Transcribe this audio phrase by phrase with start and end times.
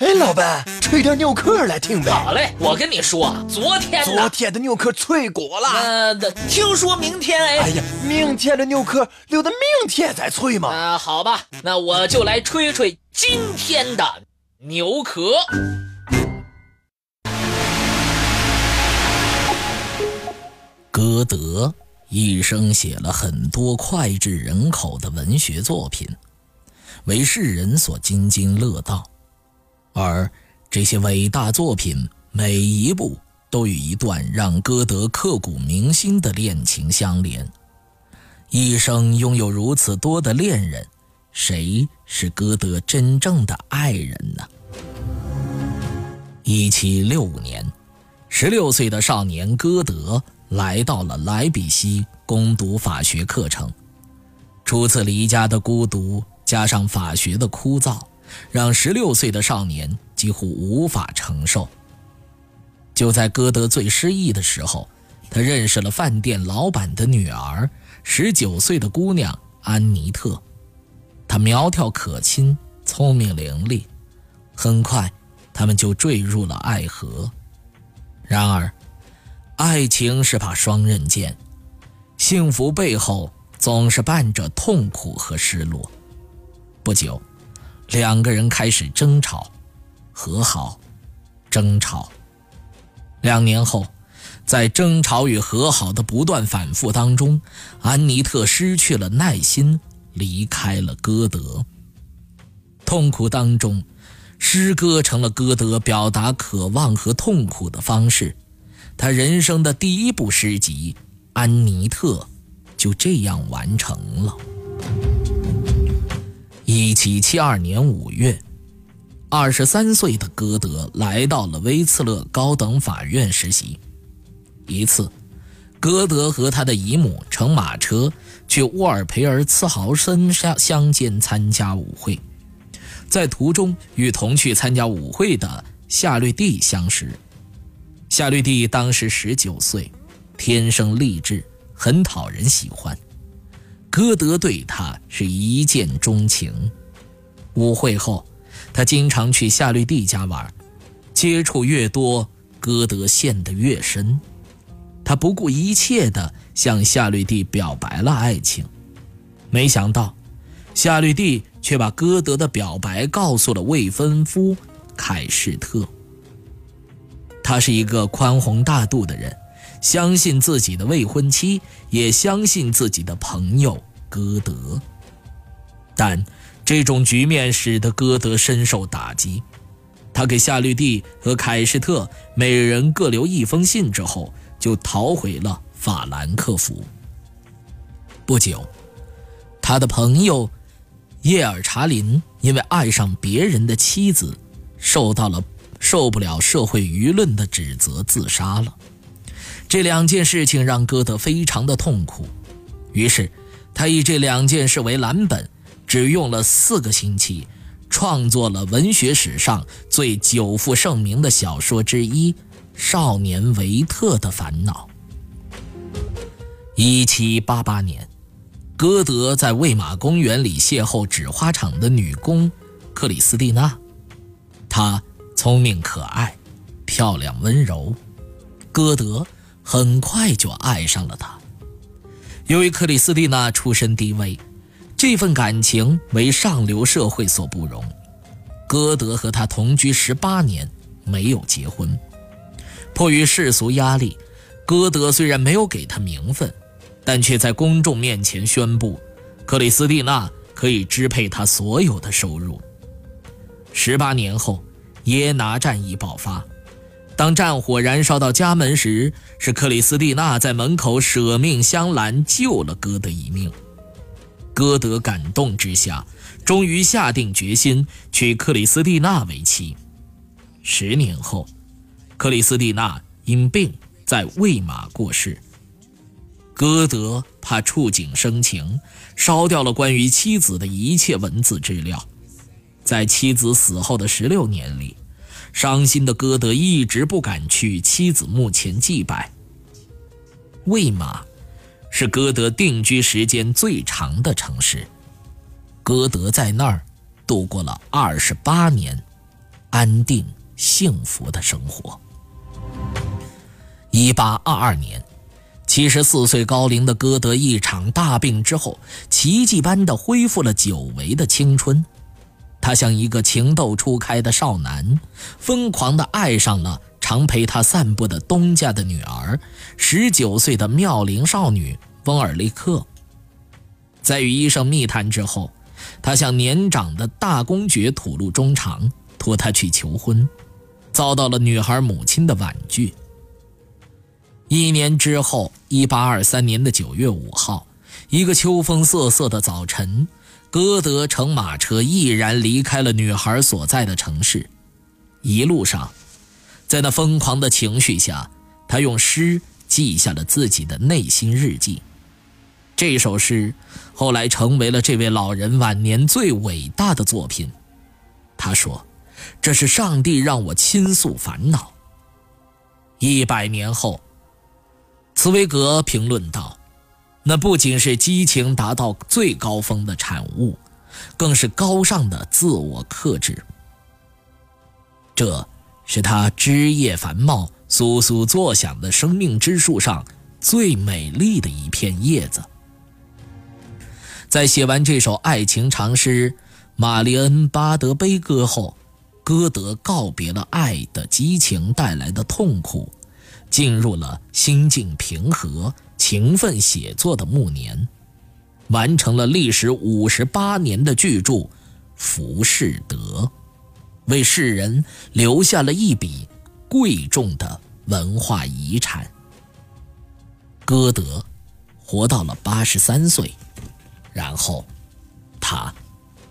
[0.00, 2.10] 哎，老板，吹点牛壳来听呗。
[2.10, 5.68] 好嘞，我跟你说，昨天昨天的牛壳脆过了。
[5.68, 6.14] 呃，
[6.48, 7.58] 听说明天哎。
[7.58, 10.70] 哎呀，明天的牛壳留到明天再吹嘛。
[10.70, 14.02] 啊，好吧，那我就来吹吹今天的
[14.60, 15.32] 牛壳。
[20.90, 21.74] 歌德
[22.08, 26.08] 一生写了很多脍炙人口的文学作品，
[27.04, 29.04] 为世人所津津乐道。
[29.92, 30.30] 而
[30.70, 33.18] 这些伟大作品，每一部
[33.50, 37.46] 都与一段让歌德刻骨铭心的恋情相连。
[38.50, 40.86] 一生拥有如此多的恋人，
[41.32, 44.44] 谁是歌德真正的爱人呢？
[46.42, 47.64] 一七六五年，
[48.28, 53.72] 十六岁的少年歌德来到了莱比锡攻读法学课程。
[54.64, 58.00] 初次离家的孤独，加上法学的枯燥。
[58.50, 61.68] 让十六岁的少年几乎无法承受。
[62.94, 64.88] 就在歌德最失意的时候，
[65.30, 67.68] 他认识了饭店老板的女儿，
[68.02, 70.40] 十九岁的姑娘安妮特。
[71.26, 73.84] 她苗条可亲，聪明伶俐。
[74.54, 75.10] 很快，
[75.54, 77.30] 他们就坠入了爱河。
[78.22, 78.70] 然而，
[79.56, 81.36] 爱情是把双刃剑，
[82.18, 85.90] 幸福背后总是伴着痛苦和失落。
[86.82, 87.20] 不久。
[87.90, 89.50] 两个人开始争吵，
[90.12, 90.78] 和好，
[91.50, 92.10] 争吵。
[93.22, 93.86] 两年后，
[94.46, 97.40] 在争吵与和好的不断反复当中，
[97.82, 99.80] 安妮特失去了耐心，
[100.12, 101.64] 离开了歌德。
[102.84, 103.82] 痛苦当中，
[104.38, 108.36] 诗歌成了歌德表达渴望和痛苦的方式。
[108.96, 110.94] 他人生的第一部诗集
[111.32, 112.14] 《安妮特》
[112.76, 114.36] 就这样完成了。
[116.72, 118.38] 一七七二年五月，
[119.28, 123.76] 二十三岁的歌德来到了威茨勒高等法院实习。
[124.68, 125.10] 一次，
[125.80, 128.08] 歌德和他的姨母乘马车
[128.46, 132.16] 去沃尔培尔茨豪森乡乡间参加舞会，
[133.08, 137.10] 在途中与同去参加舞会的夏绿蒂相识。
[138.08, 139.90] 夏绿蒂当时十九岁，
[140.38, 141.44] 天生丽质，
[141.74, 142.96] 很讨人喜欢。
[143.90, 146.70] 歌德对他是一见钟情。
[147.54, 148.24] 舞会后，
[148.72, 150.48] 他经常去夏绿蒂家玩，
[151.12, 152.30] 接触越多，
[152.60, 154.18] 歌德陷得越深。
[155.04, 158.64] 他不顾一切地向夏绿蒂表白了爱情，
[159.50, 160.14] 没想到，
[160.72, 164.56] 夏绿蒂却把歌德的表白告诉了未婚夫
[164.96, 165.84] 凯士特。
[167.42, 169.36] 他是一个宽宏大度的人。
[169.80, 174.80] 相信自己的未婚妻，也相信自己的朋友歌德。
[175.96, 176.24] 但
[176.64, 179.42] 这种局面使得歌德深受打击。
[180.12, 186.82] 他给夏绿蒂和凯士特每人各留一封信之后，就逃回了法兰克福。
[188.26, 188.66] 不久，
[189.62, 190.50] 他的朋友
[191.22, 194.36] 叶尔查林因为爱上别人的妻子，
[194.78, 195.42] 受到了
[195.78, 198.74] 受不了社会舆论的指责，自杀了。
[199.70, 202.26] 这两件事情让歌德非常的痛苦，
[202.92, 203.30] 于是
[203.72, 205.48] 他以这两件事为蓝本，
[205.86, 207.46] 只用了四个星期，
[207.88, 212.32] 创作了文学史上最久负盛名的小说之一
[212.74, 214.88] 《少年维特的烦恼》。
[216.74, 218.08] 一七八八年，
[218.76, 222.50] 歌德在魏玛公园里邂逅纸花厂的女工
[222.92, 223.78] 克里斯蒂娜，
[224.68, 225.00] 她
[225.36, 226.36] 聪明可爱，
[226.84, 227.94] 漂亮温柔，
[228.72, 229.24] 歌德。
[229.72, 231.38] 很快就爱上了她。
[232.48, 234.36] 由于克里斯蒂娜出身低微，
[234.96, 237.80] 这份感情为上流社会所不容。
[238.68, 240.68] 歌德和她同居十八年，
[241.04, 241.96] 没有结婚。
[242.92, 244.18] 迫于世俗压力，
[244.66, 246.52] 歌德虽然没有给她名分，
[247.04, 248.98] 但却在公众面前宣布，
[249.46, 252.60] 克里斯蒂娜可以支配他所有的收入。
[253.72, 254.64] 十八年后，
[255.04, 256.44] 耶拿战役爆发。
[257.20, 263.52] 当战火燃烧到家门时，是克里斯蒂娜在门口舍命相拦，救了歌德一命。
[264.54, 266.02] 歌德感动之下，
[266.46, 269.76] 终于下定决心娶克里斯蒂娜为妻。
[270.62, 271.46] 十年后，
[272.16, 273.70] 克里斯蒂娜因病
[274.06, 275.36] 在魏玛过世。
[276.54, 278.80] 歌德怕触景生情，
[279.14, 282.02] 烧掉了关于妻子的一切文字资料。
[282.82, 284.96] 在妻子死后的十六年里。
[285.52, 289.30] 伤心的歌德一直不敢去妻子墓前祭拜。
[290.64, 291.20] 魏玛
[291.90, 294.86] 是歌德定居时间最长的城市，
[295.82, 296.80] 歌德在那儿
[297.26, 299.02] 度过了二十八年，
[299.70, 300.24] 安定
[300.56, 302.00] 幸福的生活。
[303.90, 305.02] 一八二二年，
[305.66, 311.84] 七十四岁高龄的歌德一场大病之后，奇迹般的恢复了久违的青春。
[312.60, 315.00] 他像一个情窦初开的少男，
[315.38, 319.40] 疯狂地爱上了常陪他散步的东家的女儿，
[319.76, 322.86] 十九岁的妙龄少女翁尔利克。
[324.02, 325.50] 在与医生密谈之后，
[326.02, 330.28] 他向年长的大公爵吐露衷肠，托他去求婚，
[330.92, 332.94] 遭到了女孩母亲的婉拒。
[334.48, 337.66] 一年之后，一八二三年的九月五号，
[338.08, 340.06] 一个秋风瑟瑟的早晨。
[340.50, 344.50] 歌德乘马车毅然离开了女孩所在的城市，
[345.22, 345.88] 一路上，
[346.66, 348.28] 在那疯狂的情绪下，
[348.66, 351.80] 他用诗记下了自己的内心日记。
[352.74, 353.54] 这首诗
[353.94, 357.48] 后来成为了这位老人晚年最伟大的作品。
[358.36, 358.84] 他说
[359.40, 361.72] ：“这是上帝让我倾诉烦恼。”
[362.98, 364.00] 一百年后，
[365.14, 366.56] 茨威格评论道。
[367.22, 370.56] 那不仅是激情达到最高峰的产物，
[371.16, 373.44] 更是高尚的自我克制。
[375.14, 375.46] 这
[375.84, 380.04] 是他枝叶繁茂、簌簌作响的生命之树上
[380.40, 382.42] 最美丽的一片叶子。
[384.28, 386.30] 在写完这首爱情长诗
[386.76, 388.76] 《玛丽恩巴德悲歌》后，
[389.22, 392.90] 歌德告别了爱的激情带来的痛苦，
[393.50, 395.74] 进入了心境平和。
[395.96, 397.86] 勤奋写作的暮年，
[398.68, 401.32] 完成了历时五十八年的巨著
[401.94, 402.96] 《浮士德》，
[404.06, 404.82] 为世人
[405.12, 406.26] 留下了一笔
[406.70, 409.08] 贵重的文化遗产。
[410.64, 411.22] 歌德
[411.78, 413.32] 活到了八十三岁，
[414.14, 414.64] 然后
[415.38, 415.72] 他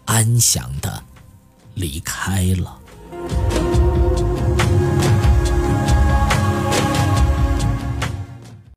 [0.05, 1.01] 安详的
[1.75, 2.78] 离开了。